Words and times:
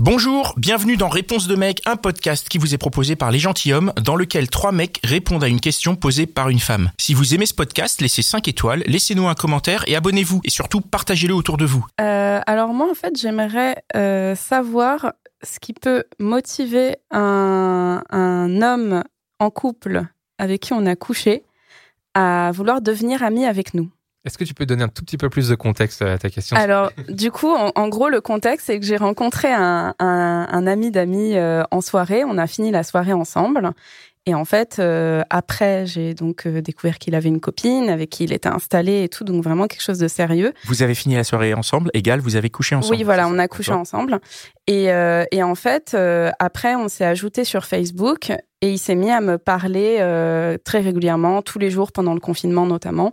Bonjour, 0.00 0.54
bienvenue 0.56 0.96
dans 0.96 1.08
Réponse 1.08 1.46
de 1.46 1.54
mec, 1.54 1.80
un 1.86 1.94
podcast 1.94 2.48
qui 2.48 2.58
vous 2.58 2.74
est 2.74 2.78
proposé 2.78 3.14
par 3.14 3.30
Les 3.30 3.38
Gentilhommes, 3.38 3.92
dans 4.02 4.16
lequel 4.16 4.50
trois 4.50 4.72
mecs 4.72 4.98
répondent 5.04 5.44
à 5.44 5.46
une 5.46 5.60
question 5.60 5.94
posée 5.94 6.26
par 6.26 6.48
une 6.48 6.58
femme. 6.58 6.90
Si 6.98 7.14
vous 7.14 7.32
aimez 7.32 7.46
ce 7.46 7.54
podcast, 7.54 8.00
laissez 8.00 8.22
5 8.22 8.48
étoiles, 8.48 8.82
laissez-nous 8.86 9.28
un 9.28 9.34
commentaire 9.34 9.84
et 9.86 9.94
abonnez-vous. 9.94 10.40
Et 10.42 10.50
surtout, 10.50 10.80
partagez-le 10.80 11.32
autour 11.32 11.58
de 11.58 11.64
vous. 11.64 11.86
Euh, 12.00 12.40
alors 12.44 12.74
moi, 12.74 12.90
en 12.90 12.94
fait, 12.94 13.16
j'aimerais 13.16 13.84
euh, 13.94 14.34
savoir 14.34 15.12
ce 15.44 15.60
qui 15.60 15.72
peut 15.72 16.02
motiver 16.18 16.96
un, 17.12 18.02
un 18.10 18.62
homme 18.62 19.04
en 19.38 19.50
couple 19.50 20.02
avec 20.38 20.62
qui 20.62 20.72
on 20.72 20.86
a 20.86 20.96
couché 20.96 21.44
à 22.14 22.50
vouloir 22.52 22.82
devenir 22.82 23.22
ami 23.22 23.46
avec 23.46 23.74
nous. 23.74 23.90
Est-ce 24.24 24.38
que 24.38 24.44
tu 24.44 24.54
peux 24.54 24.64
donner 24.66 24.84
un 24.84 24.88
tout 24.88 25.04
petit 25.04 25.18
peu 25.18 25.28
plus 25.28 25.48
de 25.48 25.54
contexte 25.54 26.00
à 26.02 26.16
ta 26.16 26.30
question 26.30 26.56
Alors, 26.56 26.90
du 27.08 27.30
coup, 27.30 27.50
en, 27.50 27.72
en 27.74 27.88
gros, 27.88 28.08
le 28.08 28.20
contexte, 28.20 28.66
c'est 28.66 28.80
que 28.80 28.86
j'ai 28.86 28.96
rencontré 28.96 29.52
un, 29.52 29.94
un, 29.98 30.48
un 30.50 30.66
ami 30.66 30.90
d'amis 30.90 31.36
euh, 31.36 31.62
en 31.70 31.80
soirée. 31.80 32.24
On 32.24 32.38
a 32.38 32.46
fini 32.46 32.70
la 32.70 32.84
soirée 32.84 33.12
ensemble. 33.12 33.72
Et 34.26 34.34
en 34.34 34.46
fait, 34.46 34.76
euh, 34.78 35.22
après, 35.28 35.84
j'ai 35.84 36.14
donc 36.14 36.46
euh, 36.46 36.62
découvert 36.62 36.98
qu'il 36.98 37.14
avait 37.14 37.28
une 37.28 37.40
copine 37.40 37.90
avec 37.90 38.08
qui 38.08 38.24
il 38.24 38.32
était 38.32 38.48
installé 38.48 39.02
et 39.02 39.10
tout, 39.10 39.22
donc 39.22 39.44
vraiment 39.44 39.66
quelque 39.66 39.82
chose 39.82 39.98
de 39.98 40.08
sérieux. 40.08 40.54
Vous 40.64 40.82
avez 40.82 40.94
fini 40.94 41.16
la 41.16 41.24
soirée 41.24 41.52
ensemble, 41.52 41.90
égal, 41.92 42.20
vous 42.20 42.36
avez 42.36 42.48
couché 42.48 42.74
ensemble. 42.74 42.96
Oui, 42.96 43.02
voilà, 43.02 43.28
on 43.28 43.38
a 43.38 43.48
couché 43.48 43.72
ensemble. 43.72 44.20
Et, 44.66 44.90
euh, 44.90 45.24
et 45.30 45.42
en 45.42 45.54
fait, 45.54 45.92
euh, 45.92 46.30
après, 46.38 46.74
on 46.74 46.88
s'est 46.88 47.04
ajouté 47.04 47.44
sur 47.44 47.66
Facebook 47.66 48.30
et 48.62 48.70
il 48.70 48.78
s'est 48.78 48.94
mis 48.94 49.10
à 49.10 49.20
me 49.20 49.36
parler 49.36 49.98
euh, 50.00 50.56
très 50.64 50.80
régulièrement, 50.80 51.42
tous 51.42 51.58
les 51.58 51.70
jours 51.70 51.92
pendant 51.92 52.14
le 52.14 52.20
confinement 52.20 52.64
notamment. 52.64 53.12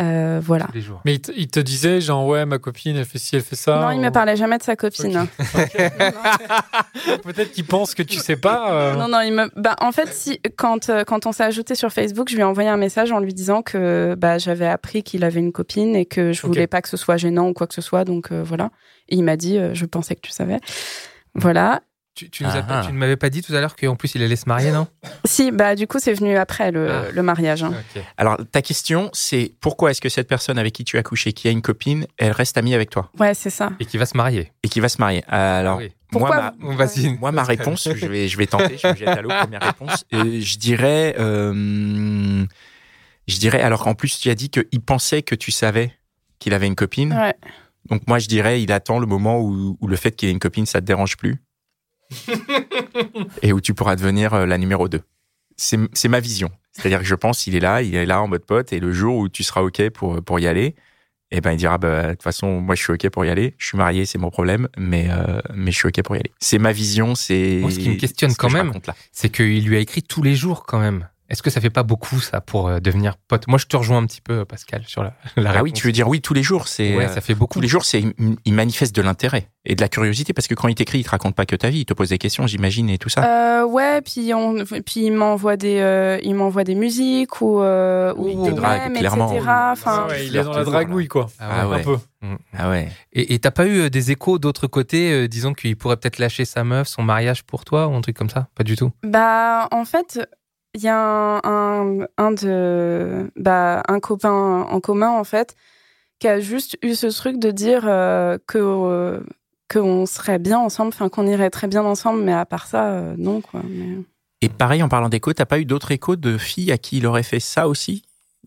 Euh, 0.00 0.40
voilà. 0.42 0.64
Tous 0.66 0.72
les 0.72 0.80
jours. 0.80 1.00
Mais 1.04 1.14
il 1.14 1.20
te, 1.20 1.30
il 1.36 1.48
te 1.48 1.60
disait, 1.60 2.00
genre, 2.00 2.26
ouais, 2.26 2.44
ma 2.46 2.58
copine, 2.58 2.96
elle 2.96 3.04
fait 3.04 3.18
ci, 3.18 3.36
elle 3.36 3.42
fait 3.42 3.56
ça. 3.56 3.76
non, 3.80 3.90
il 3.90 4.00
me 4.00 4.08
ou- 4.08 4.12
parlait 4.12 4.36
jamais 4.36 4.56
de 4.58 4.62
sa 4.62 4.74
copine. 4.74 5.26
Peut-être 7.22 7.52
qu'il 7.52 7.64
pense 7.66 7.94
que 7.94 8.02
tu 8.02 8.16
sais 8.18 8.36
pas. 8.36 8.72
euh, 8.72 8.94
Non, 8.94 9.08
non, 9.08 9.20
il 9.20 9.32
me. 9.32 9.50
Bah, 9.60 9.76
en 9.80 9.92
fait, 9.92 10.08
si 10.12 10.40
quand 10.56 10.88
euh, 10.88 11.04
quand 11.04 11.26
on 11.26 11.32
s'est 11.32 11.44
ajouté 11.44 11.74
sur 11.74 11.92
Facebook, 11.92 12.28
je 12.30 12.34
lui 12.34 12.40
ai 12.40 12.44
envoyé 12.44 12.68
un 12.68 12.76
message 12.76 13.12
en 13.12 13.18
lui 13.20 13.34
disant 13.34 13.62
que 13.62 14.14
bah 14.18 14.38
j'avais 14.38 14.66
appris 14.66 15.02
qu'il 15.02 15.24
avait 15.24 15.40
une 15.40 15.52
copine 15.52 15.94
et 15.96 16.06
que 16.06 16.32
je 16.32 16.42
voulais 16.46 16.66
pas 16.66 16.82
que 16.82 16.88
ce 16.88 16.96
soit 16.96 17.16
gênant 17.16 17.48
ou 17.48 17.52
quoi 17.52 17.66
que 17.66 17.74
ce 17.74 17.82
soit. 17.82 18.04
Donc 18.04 18.32
euh, 18.32 18.42
voilà. 18.42 18.70
Et 19.08 19.16
il 19.16 19.22
m'a 19.24 19.36
dit, 19.36 19.58
euh, 19.58 19.74
je 19.74 19.84
pensais 19.84 20.14
que 20.14 20.20
tu 20.22 20.30
savais. 20.32 20.58
Voilà. 21.34 21.82
Tu, 22.14 22.28
tu 22.28 22.42
nous 22.44 22.50
as 22.50 22.62
pas- 22.62 22.80
Ah. 22.80 22.84
tu 22.86 22.92
ne 22.92 22.98
m'avais 22.98 23.16
pas 23.16 23.30
dit 23.30 23.40
tout 23.40 23.54
à 23.54 23.60
l'heure 23.62 23.74
qu'en 23.74 23.96
plus 23.96 24.14
il 24.14 24.22
allait 24.22 24.36
se 24.36 24.46
marier, 24.46 24.70
non? 24.70 24.86
Si, 25.24 25.50
bah 25.50 25.74
du 25.74 25.86
coup, 25.86 25.98
c'est 25.98 26.12
venu 26.12 26.36
après 26.36 26.70
le, 26.70 26.90
Ah. 26.90 27.04
le 27.10 27.22
mariage. 27.22 27.62
hein. 27.64 27.72
Alors, 28.18 28.36
ta 28.52 28.60
question, 28.60 29.08
c'est 29.14 29.54
pourquoi 29.60 29.90
est-ce 29.92 30.00
que 30.02 30.10
cette 30.10 30.28
personne 30.28 30.58
avec 30.58 30.74
qui 30.74 30.84
tu 30.84 30.98
as 30.98 31.02
couché, 31.02 31.32
qui 31.32 31.48
a 31.48 31.50
une 31.50 31.62
copine, 31.62 32.06
elle 32.18 32.32
reste 32.32 32.58
amie 32.58 32.74
avec 32.74 32.90
toi? 32.90 33.10
Ouais, 33.18 33.32
c'est 33.32 33.48
ça. 33.48 33.70
Et 33.80 33.86
qui 33.86 33.96
va 33.96 34.04
se 34.04 34.14
marier. 34.16 34.52
et 34.62 34.68
qui 34.68 34.80
va 34.80 34.90
se 34.90 34.98
marier 35.00 35.24
Alors, 35.26 35.76
Ah 35.76 35.82
oui. 35.82 35.90
moi, 36.12 36.20
Pourquoi 36.20 36.36
ma. 36.36 36.52
Moi, 37.18 37.32
ma 37.32 37.44
réponse, 37.44 37.88
je 37.96 38.06
vais, 38.06 38.28
je 38.28 38.36
vais 38.36 38.46
tenter, 38.46 38.76
je 38.76 38.86
me 38.88 38.94
jette 38.94 39.08
à 39.08 39.22
l'eau, 39.22 39.30
première 39.30 39.62
réponse. 39.62 40.04
Euh, 40.12 40.38
je 40.40 40.58
dirais, 40.58 41.14
euh, 41.18 42.44
je 43.26 43.38
dirais, 43.38 43.62
alors 43.62 43.82
qu'en 43.84 43.94
plus, 43.94 44.18
tu 44.20 44.28
as 44.28 44.34
dit 44.34 44.50
qu'il 44.50 44.80
pensait 44.84 45.22
que 45.22 45.34
tu 45.34 45.50
savais 45.50 45.92
qu'il 46.38 46.52
avait 46.52 46.66
une 46.66 46.74
copine. 46.74 47.14
Ouais. 47.14 47.34
Donc, 47.88 48.06
moi, 48.06 48.18
je 48.18 48.28
dirais, 48.28 48.62
il 48.62 48.70
attend 48.70 48.98
le 48.98 49.06
moment 49.06 49.40
où, 49.40 49.78
où 49.80 49.86
le 49.86 49.96
fait 49.96 50.12
qu'il 50.14 50.28
ait 50.28 50.32
une 50.32 50.38
copine, 50.38 50.66
ça 50.66 50.80
te 50.80 50.84
dérange 50.86 51.16
plus. 51.16 51.42
et 53.42 53.52
où 53.52 53.60
tu 53.60 53.74
pourras 53.74 53.96
devenir 53.96 54.34
euh, 54.34 54.46
la 54.46 54.58
numéro 54.58 54.88
2. 54.88 55.00
C'est 55.56 56.08
ma 56.08 56.20
vision. 56.20 56.50
C'est-à-dire 56.72 57.00
que 57.00 57.04
je 57.04 57.14
pense 57.14 57.44
qu'il 57.44 57.54
est 57.54 57.60
là, 57.60 57.82
il 57.82 57.94
est 57.94 58.06
là 58.06 58.22
en 58.22 58.28
mode 58.28 58.44
pote, 58.44 58.72
et 58.72 58.80
le 58.80 58.92
jour 58.92 59.16
où 59.16 59.28
tu 59.28 59.42
seras 59.42 59.60
OK 59.60 59.90
pour, 59.90 60.22
pour 60.22 60.40
y 60.40 60.46
aller, 60.46 60.74
eh 61.34 61.40
ben, 61.40 61.52
il 61.52 61.56
dira, 61.56 61.78
bah, 61.78 62.08
de 62.08 62.10
toute 62.10 62.22
façon, 62.22 62.60
moi, 62.60 62.74
je 62.74 62.82
suis 62.82 62.92
OK 62.92 63.08
pour 63.08 63.24
y 63.24 63.30
aller. 63.30 63.54
Je 63.56 63.66
suis 63.66 63.78
marié, 63.78 64.04
c'est 64.04 64.18
mon 64.18 64.30
problème, 64.30 64.68
mais, 64.76 65.08
euh, 65.10 65.40
mais 65.54 65.72
je 65.72 65.76
suis 65.78 65.88
OK 65.88 66.02
pour 66.02 66.14
y 66.14 66.18
aller. 66.18 66.30
C'est 66.40 66.58
ma 66.58 66.72
vision, 66.72 67.14
c'est. 67.14 67.62
Ce 67.70 67.78
qui 67.78 67.88
me 67.88 67.96
questionne 67.96 68.30
ce 68.30 68.36
quand 68.36 68.50
même. 68.50 68.72
C'est 69.12 69.30
qu'il 69.30 69.64
lui 69.64 69.76
a 69.76 69.80
écrit 69.80 70.02
tous 70.02 70.22
les 70.22 70.34
jours 70.34 70.64
quand 70.66 70.78
même. 70.78 71.08
Est-ce 71.32 71.42
que 71.42 71.48
ça 71.50 71.60
fait 71.62 71.70
pas 71.70 71.82
beaucoup 71.82 72.20
ça 72.20 72.42
pour 72.42 72.68
euh, 72.68 72.78
devenir 72.78 73.16
pote? 73.16 73.48
Moi, 73.48 73.58
je 73.58 73.64
te 73.64 73.74
rejoins 73.74 73.96
un 73.98 74.06
petit 74.06 74.20
peu, 74.20 74.44
Pascal, 74.44 74.84
sur 74.86 75.02
la, 75.02 75.14
la 75.36 75.50
Ah 75.50 75.52
oui, 75.62 75.70
réponse. 75.70 75.72
tu 75.80 75.86
veux 75.86 75.92
dire 75.92 76.06
oui 76.06 76.20
tous 76.20 76.34
les 76.34 76.42
jours, 76.42 76.68
c'est 76.68 76.94
Ouais, 76.94 77.08
ça 77.08 77.22
fait 77.22 77.34
beaucoup. 77.34 77.54
tous 77.54 77.60
les 77.62 77.68
jours, 77.68 77.84
c'est 77.86 78.02
il- 78.44 78.52
manifeste 78.54 78.94
de 78.94 79.00
l'intérêt 79.00 79.48
et 79.64 79.74
de 79.74 79.80
la 79.80 79.88
curiosité 79.88 80.34
parce 80.34 80.46
que 80.46 80.54
quand 80.54 80.68
il 80.68 80.74
t'écrit, 80.74 80.98
il 81.00 81.04
te 81.04 81.10
raconte 81.10 81.34
pas 81.34 81.46
que 81.46 81.56
ta 81.56 81.70
vie, 81.70 81.80
il 81.80 81.84
te 81.86 81.94
pose 81.94 82.10
des 82.10 82.18
questions, 82.18 82.46
j'imagine 82.46 82.90
et 82.90 82.98
tout 82.98 83.08
ça. 83.08 83.24
Euh, 83.62 83.64
ouais, 83.64 84.02
puis 84.02 84.34
on, 84.34 84.56
puis 84.84 85.06
il 85.06 85.12
m'envoie 85.12 85.56
des, 85.56 85.78
euh, 85.78 86.18
il 86.22 86.34
m'envoie 86.34 86.64
des 86.64 86.74
musiques 86.74 87.40
ou, 87.40 87.62
euh, 87.62 88.12
ou 88.14 88.24
Oui, 88.26 88.32
il 88.36 88.42
te 88.44 88.50
des 88.50 88.56
drague, 88.56 88.92
clairement. 88.94 89.32
etc. 89.32 89.46
ah 89.48 89.70
Enfin, 89.72 90.08
ouais, 90.08 90.26
il 90.26 90.36
est 90.36 90.44
dans 90.44 90.52
la 90.52 90.64
dragouille, 90.64 91.08
quoi. 91.08 91.30
Ah 91.38 91.66
ouais. 91.66 91.76
Un 91.80 91.82
peu. 91.82 91.96
Mm. 92.20 92.34
Ah 92.58 92.68
ouais. 92.70 92.88
Et 93.14 93.38
t'as 93.38 93.50
pas 93.50 93.66
eu 93.66 93.88
des 93.88 94.10
échos 94.10 94.38
d'autre 94.38 94.66
côté, 94.66 95.12
euh, 95.12 95.28
disons 95.28 95.54
qu'il 95.54 95.76
pourrait 95.76 95.96
peut-être 95.96 96.18
lâcher 96.18 96.44
sa 96.44 96.62
meuf, 96.62 96.88
son 96.88 97.02
mariage 97.02 97.42
pour 97.44 97.64
toi 97.64 97.88
ou 97.88 97.94
un 97.94 98.00
truc 98.02 98.16
comme 98.18 98.28
ça? 98.30 98.48
Pas 98.54 98.64
du 98.64 98.76
tout. 98.76 98.90
Bah, 99.02 99.66
en 99.70 99.84
fait, 99.84 100.20
il 100.74 100.82
y 100.82 100.88
a 100.88 101.40
un, 101.44 102.00
un, 102.16 102.32
de, 102.32 103.30
bah, 103.36 103.82
un 103.88 104.00
copain 104.00 104.62
en 104.62 104.80
commun, 104.80 105.10
en 105.10 105.24
fait, 105.24 105.54
qui 106.18 106.28
a 106.28 106.40
juste 106.40 106.78
eu 106.82 106.94
ce 106.94 107.06
truc 107.08 107.38
de 107.38 107.50
dire 107.50 107.82
euh, 107.86 108.38
que, 108.46 108.58
euh, 108.58 109.20
qu'on 109.70 110.06
serait 110.06 110.38
bien 110.38 110.58
ensemble, 110.58 110.88
enfin, 110.88 111.08
qu'on 111.08 111.26
irait 111.26 111.50
très 111.50 111.68
bien 111.68 111.82
ensemble, 111.82 112.22
mais 112.22 112.32
à 112.32 112.46
part 112.46 112.66
ça, 112.66 112.90
euh, 112.90 113.14
non, 113.18 113.40
quoi. 113.40 113.60
Et 114.40 114.48
pareil 114.48 114.82
en 114.82 114.88
parlant 114.88 115.08
d'écho, 115.08 115.32
t'as 115.32 115.46
pas 115.46 115.60
eu 115.60 115.64
d'autres 115.64 115.92
échos 115.92 116.16
de 116.16 116.38
filles 116.38 116.72
à 116.72 116.78
qui 116.78 116.98
il 116.98 117.06
aurait 117.06 117.22
fait 117.22 117.40
ça 117.40 117.68
aussi? 117.68 118.02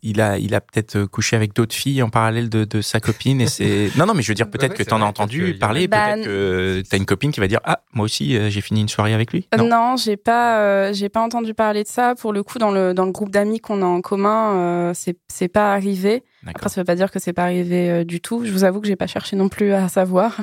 Il 0.06 0.22
a, 0.22 0.38
il 0.38 0.56
a 0.56 0.62
peut-être 0.62 0.96
euh, 0.96 1.08
couché 1.08 1.36
avec 1.36 1.54
d'autres 1.54 1.76
filles 1.76 2.02
en 2.02 2.10
parallèle 2.10 2.50
de, 2.50 2.64
de 2.64 2.82
sa 2.82 3.00
copine 3.00 3.42
et 3.42 3.48
c'est. 3.48 3.90
Non, 3.98 4.06
non, 4.06 4.14
mais 4.14 4.22
je 4.22 4.30
veux 4.30 4.36
dire 4.36 4.50
peut-être 4.50 4.72
Ouais, 4.72 4.78
que 4.78 4.84
c'est 4.84 4.90
t'en 4.90 5.02
as 5.02 5.06
entendu 5.06 5.56
parler, 5.60 5.88
Bah, 5.88 6.14
peut-être 6.14 6.26
que 6.26 6.84
t'as 6.90 6.98
une 6.98 7.06
copine 7.06 7.32
qui 7.32 7.40
va 7.40 7.48
dire 7.48 7.60
ah 7.64 7.82
moi 7.94 8.06
aussi 8.06 8.38
euh, 8.38 8.50
j'ai 8.50 8.62
fini 8.62 8.82
une 8.82 8.90
soirée 8.90 9.14
avec 9.14 9.32
lui. 9.34 9.48
Euh, 9.54 9.58
Non. 9.58 9.68
Non, 9.68 9.96
j'ai 9.98 10.16
pas, 10.18 10.60
euh, 10.62 10.94
j'ai 10.94 11.10
pas 11.10 11.22
entendu 11.22 11.54
parler 11.54 11.84
de 11.84 11.88
ça. 11.88 12.16
Pour 12.16 12.32
le 12.34 12.44
coup, 12.44 12.60
dans 12.60 12.72
le, 12.72 12.94
dans 12.94 13.06
le 13.06 13.12
groupe 13.12 13.30
d'amis 13.32 13.60
qu'on 13.60 13.82
a 13.82 13.86
en 13.86 14.02
commun, 14.02 14.56
euh, 14.56 14.92
c'est, 14.94 15.18
c'est 15.28 15.48
pas 15.48 15.74
arrivé. 15.74 16.24
Après, 16.44 16.54
D'accord. 16.54 16.72
ça 16.72 16.82
veut 16.82 16.86
pas 16.86 16.96
dire 16.96 17.12
que 17.12 17.20
c'est 17.20 17.34
pas 17.34 17.44
arrivé 17.44 17.90
euh, 17.90 18.04
du 18.04 18.22
tout. 18.22 18.46
Je 18.46 18.52
vous 18.52 18.64
avoue 18.64 18.80
que 18.82 18.88
j'ai 18.88 18.96
pas 18.96 19.08
cherché 19.08 19.36
non 19.36 19.50
plus 19.50 19.74
à 19.74 19.88
savoir. 19.90 20.42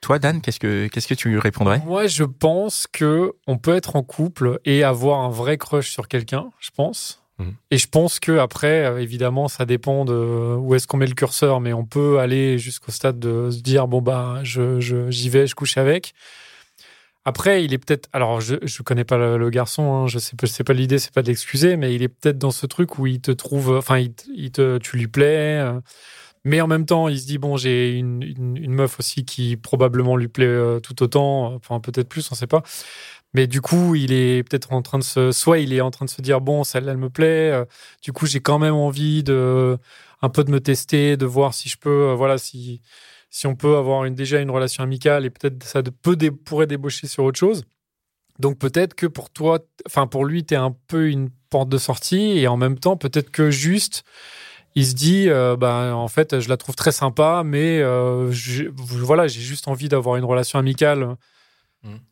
Toi 0.00 0.18
Dan, 0.18 0.40
qu'est-ce 0.42 0.60
que 0.60 0.86
qu'est-ce 0.88 1.08
que 1.08 1.14
tu 1.14 1.30
lui 1.30 1.38
répondrais? 1.38 1.80
Moi, 1.86 2.06
je 2.08 2.24
pense 2.24 2.86
que 2.92 3.32
on 3.46 3.56
peut 3.56 3.74
être 3.74 3.96
en 3.96 4.02
couple 4.02 4.60
et 4.66 4.84
avoir 4.84 5.20
un 5.20 5.30
vrai 5.30 5.56
crush 5.56 5.90
sur 5.90 6.08
quelqu'un, 6.08 6.50
je 6.60 6.70
pense. 6.76 7.23
Mhm. 7.38 7.54
Et 7.70 7.78
je 7.78 7.88
pense 7.88 8.20
que 8.20 8.38
après, 8.38 8.84
euh, 8.86 9.00
évidemment, 9.00 9.48
ça 9.48 9.66
dépend 9.66 10.04
de 10.04 10.56
où 10.56 10.74
est-ce 10.74 10.86
qu'on 10.86 10.96
met 10.98 11.06
le 11.06 11.14
curseur, 11.14 11.60
mais 11.60 11.72
on 11.72 11.84
peut 11.84 12.20
aller 12.20 12.58
jusqu'au 12.58 12.92
stade 12.92 13.18
de 13.18 13.50
se 13.50 13.60
dire 13.60 13.88
bon 13.88 14.00
bah, 14.02 14.40
je 14.42 14.80
j'y 15.10 15.28
vais, 15.28 15.46
je 15.46 15.54
couche 15.54 15.76
avec. 15.76 16.14
Après, 17.26 17.64
il 17.64 17.72
est 17.72 17.78
peut-être. 17.78 18.08
Alors, 18.12 18.40
je 18.40 18.56
je 18.62 18.82
connais 18.82 19.04
pas 19.04 19.16
le, 19.16 19.50
garçon, 19.50 19.94
hein, 19.94 20.06
je 20.06 20.18
sais 20.18 20.36
pas, 20.36 20.46
c'est 20.46 20.64
pas 20.64 20.74
l'idée, 20.74 20.98
c'est 20.98 21.12
pas 21.12 21.22
de 21.22 21.28
l'excuser, 21.28 21.76
mais 21.76 21.94
il 21.94 22.02
est 22.02 22.08
peut-être 22.08 22.38
dans 22.38 22.50
ce 22.50 22.66
truc 22.66 22.98
où 22.98 23.06
il 23.06 23.20
te 23.20 23.30
trouve, 23.30 23.70
enfin, 23.76 23.98
il, 23.98 24.12
il 24.34 24.50
te, 24.52 24.78
tu 24.78 24.96
lui 24.98 25.08
plais. 25.08 25.60
euh, 25.60 25.80
mais 26.44 26.60
en 26.60 26.66
même 26.66 26.84
temps, 26.84 27.08
il 27.08 27.18
se 27.18 27.26
dit 27.26 27.38
bon, 27.38 27.56
j'ai 27.56 27.92
une, 27.98 28.22
une, 28.22 28.72
meuf 28.72 28.98
aussi 28.98 29.24
qui 29.24 29.56
probablement 29.56 30.16
lui 30.16 30.28
plaît 30.28 30.44
euh, 30.46 30.78
tout 30.78 31.02
autant, 31.02 31.54
enfin 31.54 31.80
peut-être 31.80 32.08
plus, 32.08 32.30
on 32.30 32.34
sait 32.34 32.46
pas. 32.46 32.62
Mais 33.34 33.46
du 33.48 33.60
coup, 33.60 33.94
il 33.96 34.12
est 34.12 34.44
peut-être 34.48 34.72
en 34.72 34.80
train 34.82 34.98
de 34.98 35.04
se, 35.04 35.32
soit 35.32 35.58
il 35.58 35.72
est 35.72 35.80
en 35.80 35.90
train 35.90 36.04
de 36.04 36.10
se 36.10 36.22
dire 36.22 36.40
bon, 36.40 36.64
celle-là 36.64 36.92
elle 36.92 36.98
me 36.98 37.10
plaît. 37.10 37.50
euh, 37.52 37.64
du 38.02 38.12
coup, 38.12 38.26
j'ai 38.26 38.40
quand 38.40 38.58
même 38.58 38.74
envie 38.74 39.22
de 39.24 39.76
un 40.22 40.28
peu 40.30 40.44
de 40.44 40.50
me 40.50 40.60
tester, 40.60 41.16
de 41.16 41.26
voir 41.26 41.52
si 41.54 41.68
je 41.68 41.76
peux, 41.78 42.10
euh, 42.10 42.14
voilà, 42.14 42.38
si 42.38 42.80
si 43.30 43.46
on 43.48 43.56
peut 43.56 43.76
avoir 43.76 44.08
déjà 44.10 44.40
une 44.40 44.50
relation 44.50 44.84
amicale 44.84 45.24
et 45.26 45.30
peut-être 45.30 45.64
ça 45.64 45.82
peut 45.82 46.16
pourrait 46.44 46.68
débaucher 46.68 47.08
sur 47.08 47.24
autre 47.24 47.38
chose. 47.38 47.64
Donc 48.38 48.58
peut-être 48.58 48.94
que 48.94 49.06
pour 49.06 49.30
toi, 49.30 49.58
enfin 49.86 50.06
pour 50.06 50.24
lui, 50.24 50.44
tu 50.44 50.54
es 50.54 50.56
un 50.56 50.76
peu 50.88 51.08
une 51.10 51.30
porte 51.50 51.68
de 51.68 51.78
sortie 51.78 52.38
et 52.38 52.48
en 52.48 52.56
même 52.56 52.78
temps 52.78 52.96
peut-être 52.96 53.30
que 53.30 53.50
juste 53.50 54.04
il 54.76 54.86
se 54.86 54.94
dit 54.94 55.28
euh, 55.28 55.56
bah 55.56 55.94
en 55.96 56.08
fait 56.08 56.40
je 56.40 56.48
la 56.48 56.56
trouve 56.56 56.74
très 56.76 56.92
sympa 56.92 57.42
mais 57.44 57.80
voilà 58.30 59.28
j'ai 59.28 59.40
juste 59.40 59.68
envie 59.68 59.88
d'avoir 59.88 60.16
une 60.16 60.24
relation 60.24 60.58
amicale. 60.58 61.16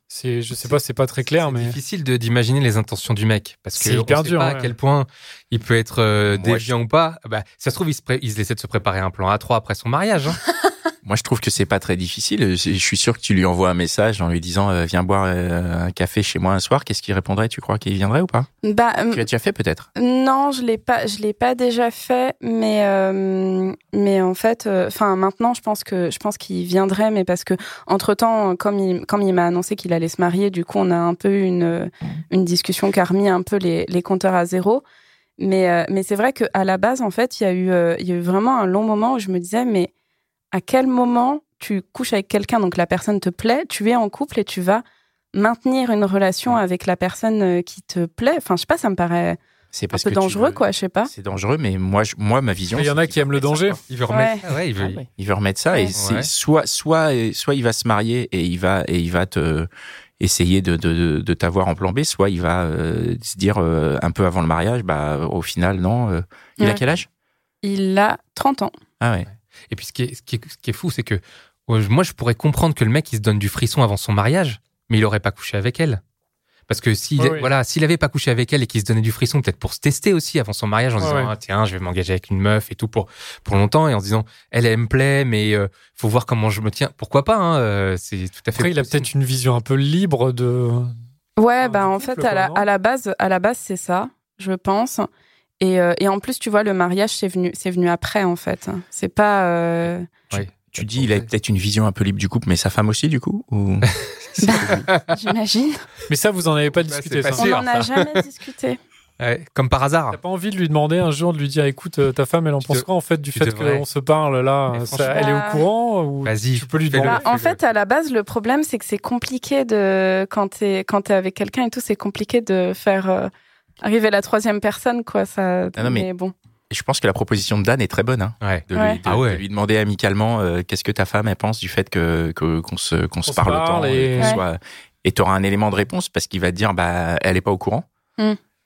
C'est 0.09 0.43
je 0.43 0.55
sais 0.55 0.69
pas 0.69 0.79
c'est 0.79 0.93
pas 0.95 1.07
très 1.07 1.25
clair 1.25 1.47
C'est 1.47 1.53
mais 1.59 1.65
difficile 1.67 2.05
de- 2.05 2.17
d'imaginer 2.19 2.61
les 2.61 2.77
intentions 2.77 3.15
du 3.15 3.25
mec 3.27 3.57
parce 3.63 3.79
que 3.79 3.85
C'est 3.85 3.97
on 3.99 4.03
hyper 4.03 4.19
sait 4.23 4.29
dur, 4.29 4.39
pas 4.39 4.49
à 4.49 4.55
quel 4.55 4.75
point 4.75 5.07
il 5.51 5.59
peut 5.61 5.77
être 5.77 6.01
euh, 6.01 6.37
déviant 6.37 6.81
ou 6.83 6.87
pas. 6.89 7.19
Bah, 7.29 7.43
ça 7.59 7.71
se 7.71 7.75
trouve 7.77 7.89
il, 7.89 7.95
se 7.95 8.03
pré- 8.03 8.19
il 8.23 8.39
essaie 8.39 8.55
de 8.55 8.61
se 8.61 8.67
préparer 8.67 8.99
un 9.01 9.11
plan 9.11 9.35
A3 9.35 9.57
après 9.57 9.75
son 9.75 9.89
mariage. 9.89 10.27
hein. 10.29 10.35
Moi, 11.05 11.17
je 11.17 11.23
trouve 11.23 11.41
que 11.41 11.51
c'est 11.51 11.67
pas 11.67 11.81
très 11.81 11.97
difficile. 11.97 12.57
Je 12.57 12.73
suis 12.75 12.97
sûr 12.97 13.17
que 13.17 13.21
tu 13.21 13.35
lui 13.35 13.45
envoies 13.45 13.69
un 13.69 13.75
message 13.75 14.23
en 14.23 14.29
lui 14.29 14.41
disant 14.41 14.71
euh, 14.71 14.85
viens 14.85 15.03
boire 15.03 15.25
euh, 15.27 15.87
un 15.87 15.91
café 15.91 16.23
chez 16.23 16.39
moi 16.39 16.55
un 16.55 16.61
soir. 16.61 16.85
Qu'est-ce 16.85 17.03
qu'il 17.03 17.13
répondrait? 17.15 17.49
Tu 17.49 17.61
crois 17.61 17.79
qu'il 17.79 17.95
viendrait 17.95 18.21
ou 18.21 18.27
pas? 18.27 18.45
Bah, 18.63 18.93
Tu 19.11 19.17
l'as 19.17 19.25
déjà 19.25 19.41
fait 19.41 19.53
peut-être? 19.53 19.91
Non, 20.01 20.53
je 20.53 20.63
l'ai 20.63 20.79
pas, 20.79 21.07
je 21.07 21.19
l'ai 21.19 21.33
pas 21.33 21.57
déjà 21.57 21.91
fait, 21.91 22.37
mais 22.41 22.83
euh, 22.85 23.73
mais 23.93 24.23
en 24.23 24.35
fait, 24.35 24.69
enfin 24.87 25.17
maintenant, 25.17 25.55
je 25.55 25.61
pense 25.61 25.83
que 25.83 26.11
je 26.11 26.19
pense 26.19 26.39
qu'il 26.39 26.65
viendrait, 26.67 27.11
mais 27.11 27.25
parce 27.25 27.43
que 27.43 27.55
entre 27.89 28.15
temps, 28.15 28.55
comme 28.55 28.79
il 28.79 29.05
comme 29.07 29.23
il 29.23 29.33
m'a 29.33 29.47
annoncé 29.47 29.75
qu'il 29.75 29.93
allait 29.93 30.09
se 30.09 30.21
marier, 30.21 30.51
du 30.51 30.65
coup, 30.65 30.79
on 30.79 30.91
a 30.93 30.97
un 30.97 31.15
peu 31.15 31.31
eu 31.31 31.43
une 31.43 31.91
une 32.31 32.45
discussion 32.45 32.93
qui 32.93 33.01
a 33.01 33.05
remis 33.05 33.29
un 33.29 33.43
peu 33.43 33.57
les 33.57 33.87
les 33.89 34.03
compteurs 34.03 34.35
à 34.35 34.45
zéro. 34.45 34.85
Mais 35.39 35.69
euh, 35.71 35.85
mais 35.89 36.03
c'est 36.03 36.15
vrai 36.15 36.33
que 36.33 36.45
à 36.53 36.65
la 36.65 36.79
base, 36.79 37.01
en 37.01 37.11
fait, 37.11 37.41
il 37.41 37.45
y 37.45 37.47
a 37.47 37.53
eu 37.53 37.71
euh, 37.71 37.97
il 37.99 38.07
y 38.07 38.13
a 38.13 38.15
eu 38.15 38.21
vraiment 38.21 38.59
un 38.61 38.67
long 38.67 38.85
moment 38.85 39.15
où 39.15 39.19
je 39.19 39.31
me 39.31 39.39
disais 39.41 39.65
mais 39.65 39.93
à 40.53 40.61
quel 40.61 40.87
moment 40.87 41.41
tu 41.59 41.83
couches 41.93 42.13
avec 42.13 42.29
quelqu'un 42.29 42.61
donc 42.61 42.77
la 42.77 42.87
personne 42.87 43.21
te 43.21 43.31
plaît, 43.31 43.65
tu 43.69 43.89
es 43.91 43.97
en 43.97 44.09
couple 44.09 44.39
et 44.41 44.45
tu 44.45 44.61
vas 44.61 44.83
maintenir 45.35 45.91
une 45.91 46.05
relation 46.05 46.57
avec 46.57 46.87
la 46.87 46.97
personne 46.97 47.43
euh, 47.43 47.63
qui 47.63 47.83
te 47.83 48.07
plaît? 48.07 48.35
Enfin, 48.37 48.57
je 48.57 48.61
sais 48.61 48.67
pas, 48.67 48.77
ça 48.79 48.91
me 48.91 48.97
paraît 48.97 49.39
C'est 49.71 49.87
un 49.87 49.89
parce 49.89 50.03
peu 50.05 50.11
que 50.11 50.15
tu 50.15 50.21
dangereux, 50.21 50.49
veux- 50.49 50.53
quoi, 50.53 50.71
je 50.73 50.79
sais 50.81 50.89
pas. 50.91 51.07
C'est 51.07 51.23
dangereux, 51.23 51.57
mais 51.59 51.79
moi, 51.79 52.05
je- 52.05 52.15
moi, 52.19 52.43
ma 52.43 52.53
vision. 52.53 52.79
Il 52.79 52.85
y 52.87 52.91
en 52.91 52.99
a 52.99 53.07
qui 53.07 53.19
aiment 53.21 53.33
le 53.33 53.41
danger. 53.41 53.73
Il 53.89 53.97
veut 53.97 54.05
remettre. 54.05 54.35
Ouais. 54.45 54.49
Ah 54.51 54.55
ouais, 54.55 54.69
il 54.69 54.75
veut. 54.75 54.89
Ah 54.93 54.97
ouais. 54.99 55.09
Il 55.19 55.27
veut 55.27 55.35
remettre 55.35 55.61
ça 55.61 55.79
et 55.81 55.85
Ouais. 55.85 55.91
c'est 55.91 56.15
Ouais. 56.17 56.23
soit 56.23 56.67
soit 56.67 57.11
soit 57.33 57.55
il 57.55 57.63
va 57.63 57.73
se 57.73 57.89
marier 57.89 58.29
et 58.33 58.45
il 58.45 58.59
va 58.59 58.85
et 58.89 58.99
il 58.99 59.11
va 59.11 59.25
te 59.27 59.67
essayer 60.21 60.61
de 60.63 60.77
de, 60.77 61.21
de 61.21 61.35
t'avoir 61.35 61.67
en 61.69 61.75
plan 61.75 61.93
B, 61.93 62.03
soit 62.03 62.29
il 62.31 62.41
va 62.41 62.63
euh, 62.65 63.17
se 63.23 63.37
dire 63.39 63.57
euh, 63.59 63.99
un 64.03 64.11
peu 64.11 64.27
avant 64.27 64.41
le 64.43 64.47
mariage, 64.47 64.83
bah 64.83 65.27
au 65.31 65.43
final 65.43 65.79
non. 65.81 66.11
euh, 66.11 66.21
il 66.59 66.69
a 66.69 66.75
quel 66.75 66.89
âge? 66.91 67.09
Il 67.63 67.97
a 67.99 68.19
30 68.35 68.63
ans. 68.63 68.73
Ah 69.01 69.13
ouais. 69.13 69.27
Et 69.71 69.77
puis 69.77 69.87
ce 69.87 69.93
qui 69.93 70.03
est, 70.05 70.15
ce 70.15 70.23
qui 70.23 70.37
est, 70.37 70.49
ce 70.49 70.57
qui 70.59 70.71
est 70.71 70.75
fou, 70.75 70.91
c'est 70.91 71.03
que 71.03 71.21
moi, 71.69 72.03
je 72.03 72.13
pourrais 72.13 72.35
comprendre 72.35 72.75
que 72.75 72.85
le 72.85 72.91
mec, 72.91 73.13
il 73.13 73.17
se 73.17 73.21
donne 73.23 73.39
du 73.39 73.49
frisson 73.49 73.83
avant 73.83 73.97
son 73.97 74.13
mariage, 74.13 74.61
mais 74.91 74.99
il 74.99 75.05
aurait 75.05 75.21
pas 75.21 75.31
couché 75.31 75.57
avec 75.57 75.81
elle. 75.81 76.03
Parce 76.69 76.81
que 76.81 76.95
s'il 76.95 77.21
voilà, 77.41 77.65
s'il 77.65 77.83
avait 77.85 77.97
pas 77.97 78.09
couché 78.09 78.31
avec 78.31 78.53
elle 78.53 78.63
et 78.63 78.67
qu'il 78.67 78.81
se 78.81 78.87
donnait 78.87 79.01
du 79.01 79.11
frisson, 79.13 79.43
peut-être 79.43 79.59
pour 79.59 79.75
se 79.75 79.81
tester 79.81 80.13
aussi 80.13 80.39
avant 80.39 80.53
son 80.53 80.67
mariage, 80.67 80.95
en 80.95 80.99
Ouais, 80.99 81.05
disant. 81.05 81.29
Ah, 81.29 81.37
tiens, 81.37 81.65
je 81.65 81.77
vais 81.77 81.83
m'engager 81.85 82.13
avec 82.13 82.31
une 82.31 82.41
meuf 82.41 82.71
et 82.71 82.75
tout 82.77 82.89
pour 82.89 83.09
pour 83.43 83.57
longtemps, 83.57 83.89
et 83.89 83.95
en 83.95 83.99
se 84.01 84.05
disant 84.05 84.25
elle, 84.51 84.65
elle 84.67 84.79
me 84.79 84.87
plaît, 84.87 85.25
mais 85.25 85.55
euh, 85.55 85.69
faut 85.95 86.09
voir 86.09 86.25
comment 86.25 86.51
je 86.51 86.61
me 86.61 86.71
tiens. 86.71 86.91
Pourquoi 86.97 87.25
pas 87.25 87.37
hein, 87.37 87.57
euh, 87.59 87.97
C'est 87.99 88.29
tout 88.29 88.41
à 88.47 88.53
fait. 88.53 88.61
Après, 88.61 88.71
il 88.71 88.79
a 88.79 88.83
peut-être 88.85 89.13
une 89.13 89.25
vision 89.25 89.57
un 89.57 89.61
peu 89.61 89.75
libre 89.75 90.33
de. 90.33 90.71
Ouais, 91.39 91.63
Ah, 91.65 91.69
bah 91.69 91.89
en 91.89 91.99
couple, 91.99 92.15
fait, 92.15 92.25
à 92.25 92.33
la, 92.35 92.47
à 92.55 92.65
la 92.65 92.79
base, 92.79 93.13
à 93.19 93.29
la 93.29 93.39
base, 93.39 93.59
c'est 93.59 93.77
ça, 93.77 94.11
je 94.39 94.53
pense. 94.53 95.01
Et, 95.63 95.81
euh, 95.81 95.95
et 96.01 96.09
en 96.09 96.19
plus, 96.19 96.39
tu 96.39 96.51
vois, 96.51 96.63
le 96.65 96.75
mariage, 96.75 97.11
c'est 97.11 97.29
venu, 97.29 97.51
c'est 97.55 97.71
venu 97.71 97.89
après, 97.89 98.25
en 98.25 98.37
fait. 98.37 98.69
C'est 98.91 99.09
pas. 99.09 99.45
euh, 99.45 100.01
Ouais. 100.33 100.49
Tu 100.73 100.85
dis 100.87 101.03
il 101.05 101.13
a 101.13 101.21
peut-être 101.21 101.51
une 101.51 101.59
vision 101.59 101.85
un 101.87 101.93
peu 101.93 102.03
libre 102.03 102.19
du 102.19 102.29
couple, 102.31 102.49
mais 102.49 102.57
sa 102.57 102.71
femme 102.71 102.89
aussi 102.89 103.09
du 103.09 103.21
coup 103.21 103.45
ou 103.51 103.77
J'imagine. 105.19 105.73
Mais 106.11 106.17
ça, 106.17 106.31
vous 106.31 106.49
en 106.49 106.55
avez 106.55 106.71
pas 106.71 106.83
Bah, 106.83 106.89
discuté, 106.89 107.21
pas 107.23 107.33
ça. 107.33 107.43
On 107.43 107.47
n'en 107.47 107.67
a 107.67 107.83
ça. 107.83 107.95
jamais 107.95 108.23
discuté. 108.23 108.79
Ouais, 109.21 109.45
comme 109.55 109.69
par 109.69 109.83
hasard. 109.85 110.11
T'as 110.11 110.17
pas 110.17 110.31
envie 110.31 110.51
de 110.51 110.57
lui 110.57 110.67
demander 110.67 110.99
un 110.99 111.13
jour 111.13 111.33
de 111.33 111.39
lui 111.39 111.47
dire 111.47 111.65
écoute 111.67 111.99
euh, 112.01 112.11
ta 112.11 112.27
femme 112.27 112.47
elle 112.49 112.55
en 112.55 112.61
pense 112.61 112.79
te- 112.81 112.85
quoi 112.85 112.95
en 112.97 113.01
fait 113.01 113.21
du 113.21 113.31
tu 113.31 113.39
fait 113.39 113.55
qu'on 113.55 113.85
se 113.85 114.01
parle 114.01 114.41
là 114.41 114.73
ça- 114.85 115.13
elle 115.15 115.29
est 115.29 115.33
au 115.33 115.41
courant 115.53 116.03
ou 116.03 116.25
Vas-y, 116.25 116.59
tu 116.59 116.67
peux 116.67 116.79
lui 116.79 116.91
demander? 116.91 117.09
Bah, 117.09 117.21
en 117.27 117.39
fait, 117.39 117.63
à 117.63 117.73
la 117.73 117.85
base, 117.85 118.11
le 118.11 118.25
problème, 118.25 118.65
c'est 118.65 118.79
que 118.79 118.85
c'est 118.85 118.99
compliqué 118.99 119.65
de. 119.65 120.27
Quand 120.31 120.49
t'es 120.49 120.79
quand 120.81 121.03
t'es 121.03 121.15
avec 121.15 121.35
quelqu'un 121.35 121.67
et 121.67 121.71
tout, 121.71 121.79
c'est 121.81 121.95
compliqué 121.95 122.41
de 122.41 122.73
faire 122.75 123.09
euh, 123.11 123.29
arriver 123.81 124.11
la 124.11 124.23
troisième 124.23 124.61
personne, 124.61 125.05
quoi. 125.05 125.25
Ça... 125.27 125.69
Ah 125.77 125.83
non, 125.83 125.91
mais- 125.91 126.13
bon. 126.13 126.33
Et 126.71 126.75
je 126.75 126.83
pense 126.85 127.01
que 127.01 127.07
la 127.07 127.13
proposition 127.13 127.59
de 127.59 127.65
Dan 127.65 127.83
est 127.83 127.87
très 127.89 128.03
bonne. 128.03 128.23
Hein, 128.23 128.35
Ouais. 128.41 128.65
de, 128.69 128.77
Ouais. 128.77 128.93
lui, 128.95 128.99
de- 129.01 129.03
Ah 129.09 129.19
ouais. 129.19 129.33
de 129.33 129.37
lui 129.37 129.49
demander 129.51 129.77
amicalement 129.77 130.41
euh, 130.41 130.63
qu'est-ce 130.67 130.83
que 130.85 130.91
ta 130.93 131.05
femme 131.05 131.29
elle 131.29 131.37
pense 131.37 131.59
du 131.61 131.69
fait 131.69 131.91
que 131.91 132.33
qu'on 132.33 132.77
se 132.79 133.05
qu'on 133.07 133.21
se 133.21 133.33
parle 133.35 133.53
parle 133.53 133.63
autant 133.81 133.85
et- 133.85 134.19
qu'on 134.21 134.27
Ouais. 134.27 134.33
soit 134.33 134.59
et 135.05 135.13
t'auras 135.13 135.35
un 135.35 135.43
élément 135.43 135.69
de 135.69 135.75
réponse 135.77 136.09
parce 136.09 136.27
qu'il 136.29 136.41
va 136.41 136.51
te 136.51 136.57
dire 136.57 136.73
bah 136.73 137.17
elle 137.21 137.37
est 137.37 137.43
pas 137.43 137.51
au 137.51 137.59
courant. 137.59 137.85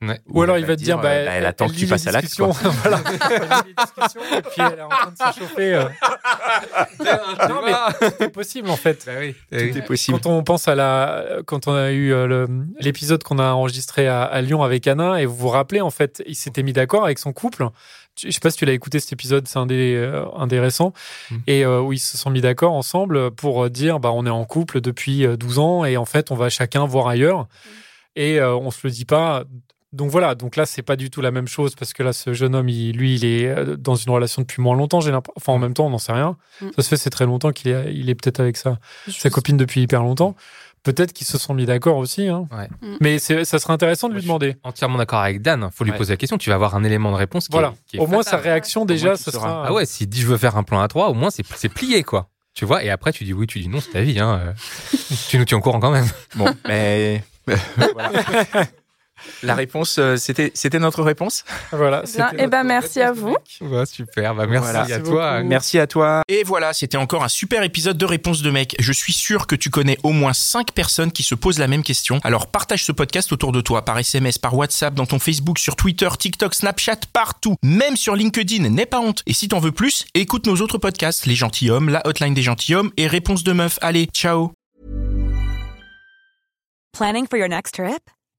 Ouais. 0.02 0.20
ou 0.28 0.42
alors 0.42 0.58
il 0.58 0.66
va 0.66 0.76
te 0.76 0.82
dire 0.82 0.98
bah, 0.98 1.08
euh, 1.08 1.24
bah, 1.24 1.32
elle 1.32 1.46
attend 1.46 1.68
que 1.68 1.72
tu 1.74 1.86
passes 1.86 2.06
à 2.06 2.12
l'acte. 2.12 2.30
voilà 2.38 3.00
et 3.00 4.42
puis 4.42 4.60
elle 4.60 4.78
est 4.78 4.82
en 4.82 4.88
train 4.90 5.10
de 5.10 5.16
se 5.34 5.38
chauffer 5.40 5.74
euh. 5.74 5.84
non 7.48 7.60
mais 7.64 8.08
c'est 8.18 8.28
possible 8.32 8.68
en 8.68 8.76
fait 8.76 9.04
Bah 9.06 9.12
oui. 9.18 9.34
Tout 9.50 9.78
est 9.78 9.86
possible. 9.86 10.18
Quand 10.20 10.28
on 10.30 10.42
pense 10.42 10.68
à 10.68 10.74
la, 10.74 11.24
quand 11.46 11.66
on 11.66 11.74
a 11.74 11.92
eu 11.92 12.12
euh, 12.12 12.26
le- 12.26 12.48
l'épisode 12.80 13.22
qu'on 13.22 13.38
a 13.38 13.52
enregistré 13.52 14.06
à, 14.06 14.22
à 14.24 14.40
Lyon 14.42 14.62
avec 14.62 14.86
Anna, 14.86 15.20
et 15.20 15.26
vous 15.26 15.34
vous 15.36 15.48
rappelez, 15.48 15.80
en 15.80 15.90
fait, 15.90 16.22
il 16.26 16.34
s'était 16.34 16.62
mis 16.62 16.72
d'accord 16.72 17.04
avec 17.04 17.18
son 17.18 17.32
couple. 17.32 17.66
Je 18.22 18.30
sais 18.30 18.40
pas 18.40 18.50
si 18.50 18.56
tu 18.58 18.64
l'as 18.66 18.72
écouté 18.72 19.00
cet 19.00 19.12
épisode, 19.12 19.46
c'est 19.48 19.58
un 19.58 19.66
des, 19.66 19.94
euh, 19.94 20.24
un 20.36 20.46
des 20.46 20.60
récents, 20.60 20.92
Mm. 21.30 21.36
et 21.46 21.64
euh, 21.64 21.80
où 21.80 21.92
ils 21.92 21.98
se 21.98 22.16
sont 22.16 22.30
mis 22.30 22.40
d'accord 22.40 22.72
ensemble 22.74 23.30
pour 23.30 23.68
dire, 23.70 23.98
bah, 24.00 24.10
on 24.12 24.26
est 24.26 24.30
en 24.30 24.44
couple 24.44 24.80
depuis 24.80 25.24
euh, 25.26 25.36
12 25.36 25.58
ans, 25.58 25.84
et 25.84 25.96
en 25.96 26.04
fait, 26.04 26.30
on 26.30 26.34
va 26.36 26.48
chacun 26.50 26.84
voir 26.86 27.08
ailleurs, 27.08 27.46
et 28.14 28.38
euh, 28.40 28.54
on 28.56 28.70
se 28.70 28.80
le 28.84 28.90
dit 28.90 29.04
pas. 29.04 29.44
Donc 29.92 30.10
voilà, 30.10 30.34
donc 30.34 30.56
là 30.56 30.66
c'est 30.66 30.82
pas 30.82 30.96
du 30.96 31.10
tout 31.10 31.20
la 31.20 31.30
même 31.30 31.46
chose 31.48 31.74
parce 31.74 31.92
que 31.92 32.02
là 32.02 32.12
ce 32.12 32.32
jeune 32.32 32.54
homme, 32.54 32.68
il- 32.68 32.96
lui, 32.96 33.14
il 33.14 33.24
est 33.24 33.46
euh, 33.46 33.76
dans 33.76 33.94
une 33.94 34.10
relation 34.12 34.42
depuis 34.42 34.60
moins 34.60 34.76
longtemps. 34.76 35.00
J'ai 35.00 35.12
enfin 35.14 35.52
en 35.52 35.58
même 35.58 35.74
temps, 35.74 35.86
on 35.86 35.90
n'en 35.90 35.98
sait 35.98 36.12
rien. 36.12 36.36
Mm. 36.60 36.66
Ça 36.76 36.82
se 36.82 36.88
fait, 36.88 36.96
c'est 36.96 37.10
très 37.10 37.24
longtemps 37.24 37.52
qu'il 37.52 37.70
est, 37.70 37.94
il 37.94 38.10
est 38.10 38.14
peut-être 38.14 38.40
avec 38.40 38.56
ça 38.56 38.78
sa 39.08 39.28
Je- 39.28 39.34
copine 39.34 39.56
depuis 39.56 39.82
hyper 39.82 40.02
longtemps. 40.02 40.34
Peut-être 40.82 41.12
qu'ils 41.12 41.26
se 41.26 41.36
sont 41.38 41.52
mis 41.54 41.66
d'accord 41.66 41.96
aussi. 41.96 42.28
Hein. 42.28 42.46
Ouais. 42.52 42.68
Mm. 42.80 42.96
Mais 43.00 43.18
ça 43.18 43.44
serait 43.58 43.72
intéressant 43.72 44.08
de 44.08 44.14
lui 44.14 44.20
je 44.20 44.26
demander. 44.26 44.56
Entièrement 44.64 44.98
d'accord 44.98 45.20
avec 45.20 45.40
Dan. 45.42 45.68
Faut 45.72 45.82
lui 45.84 45.90
Ouais. 45.92 45.96
poser 45.98 46.12
la 46.12 46.16
question. 46.16 46.36
Tu 46.38 46.48
vas 46.50 46.54
avoir 46.56 46.74
un 46.76 46.84
élément 46.84 47.10
de 47.10 47.16
réponse. 47.16 47.46
Qui 47.46 47.52
Voilà. 47.52 47.68
Est, 47.68 47.90
qui 47.90 47.96
est 47.96 48.00
Au 48.00 48.06
moins, 48.06 48.22
sa 48.22 48.36
réaction, 48.36 48.84
déjà, 48.84 49.16
ce 49.16 49.30
sera. 49.30 49.64
Ah 49.66 49.72
ouais, 49.72 49.84
s'il 49.86 50.08
dit 50.08 50.20
je 50.20 50.26
veux 50.26 50.36
faire 50.36 50.56
un 50.56 50.62
plan 50.62 50.80
à 50.80 50.88
3 50.88 51.08
au 51.08 51.14
moins 51.14 51.30
c'est 51.30 51.44
c'est 51.56 51.68
plié 51.68 52.02
quoi. 52.02 52.28
Tu 52.54 52.64
vois, 52.64 52.82
et 52.84 52.90
après 52.90 53.12
tu 53.12 53.24
dis 53.24 53.32
oui, 53.32 53.46
tu 53.46 53.58
dis 53.60 53.68
non, 53.68 53.80
c'est 53.80 53.90
ta 53.92 54.00
vie. 54.00 54.18
Hein. 54.18 54.40
euh. 54.46 54.52
tu 55.28 55.38
nous 55.38 55.44
tiens 55.44 55.58
au 55.58 55.60
courant 55.60 55.80
quand 55.80 55.90
même. 55.90 56.06
Bon, 56.36 56.46
mais 56.68 57.22
voilà. 57.46 58.10
La 59.42 59.54
réponse, 59.54 59.96
euh, 59.98 60.16
c'était 60.16 60.50
c'était 60.54 60.78
notre 60.78 61.02
réponse. 61.02 61.44
Voilà. 61.72 62.02
Bien, 62.02 62.06
c'était 62.30 62.44
eh 62.44 62.46
ben, 62.46 62.64
merci 62.64 63.00
à 63.00 63.12
vous. 63.12 63.36
Ouais, 63.60 63.86
super. 63.86 64.34
Bah, 64.34 64.46
merci 64.46 64.62
Voilà. 64.64 64.80
à 64.82 64.86
Merci 64.88 65.02
toi. 65.10 65.36
beaucoup. 65.36 65.48
Merci 65.48 65.78
à 65.78 65.86
toi. 65.86 66.22
Et 66.28 66.42
voilà, 66.44 66.72
c'était 66.72 66.96
encore 66.96 67.24
un 67.24 67.28
super 67.28 67.62
épisode 67.62 67.96
de 67.98 68.04
Réponse 68.04 68.42
de 68.42 68.50
mec. 68.50 68.76
Je 68.78 68.92
suis 68.92 69.12
sûr 69.12 69.46
que 69.46 69.56
tu 69.56 69.70
connais 69.70 69.98
au 70.02 70.10
moins 70.12 70.32
5 70.32 70.72
personnes 70.72 71.12
qui 71.12 71.22
se 71.22 71.34
posent 71.34 71.58
la 71.58 71.68
même 71.68 71.82
question. 71.82 72.20
Alors 72.24 72.46
partage 72.46 72.84
ce 72.84 72.92
podcast 72.92 73.32
autour 73.32 73.52
de 73.52 73.60
toi 73.60 73.84
par 73.84 73.98
SMS, 73.98 74.38
par 74.38 74.54
WhatsApp, 74.54 74.94
dans 74.94 75.06
ton 75.06 75.18
Facebook, 75.18 75.58
sur 75.58 75.76
Twitter, 75.76 76.08
TikTok, 76.18 76.54
Snapchat, 76.54 77.00
partout. 77.12 77.56
Même 77.62 77.96
sur 77.96 78.16
LinkedIn, 78.16 78.68
n'aie 78.68 78.86
pas 78.86 79.00
honte. 79.00 79.22
Et 79.26 79.32
si 79.32 79.48
t'en 79.48 79.58
veux 79.60 79.72
plus, 79.72 80.04
écoute 80.14 80.46
nos 80.46 80.56
autres 80.56 80.78
podcasts, 80.78 81.26
Les 81.26 81.34
Gentilhommes, 81.34 81.88
La 81.88 82.06
Hotline 82.06 82.34
des 82.34 82.42
Gentilhommes 82.42 82.90
et 82.96 83.06
Réponse 83.06 83.44
de 83.44 83.52
meuf. 83.52 83.78
Allez, 83.82 84.06
ciao 84.12 84.52
Planning 86.92 87.26
for 87.28 87.38
your 87.38 87.48
next 87.48 87.74
trip? 87.74 88.00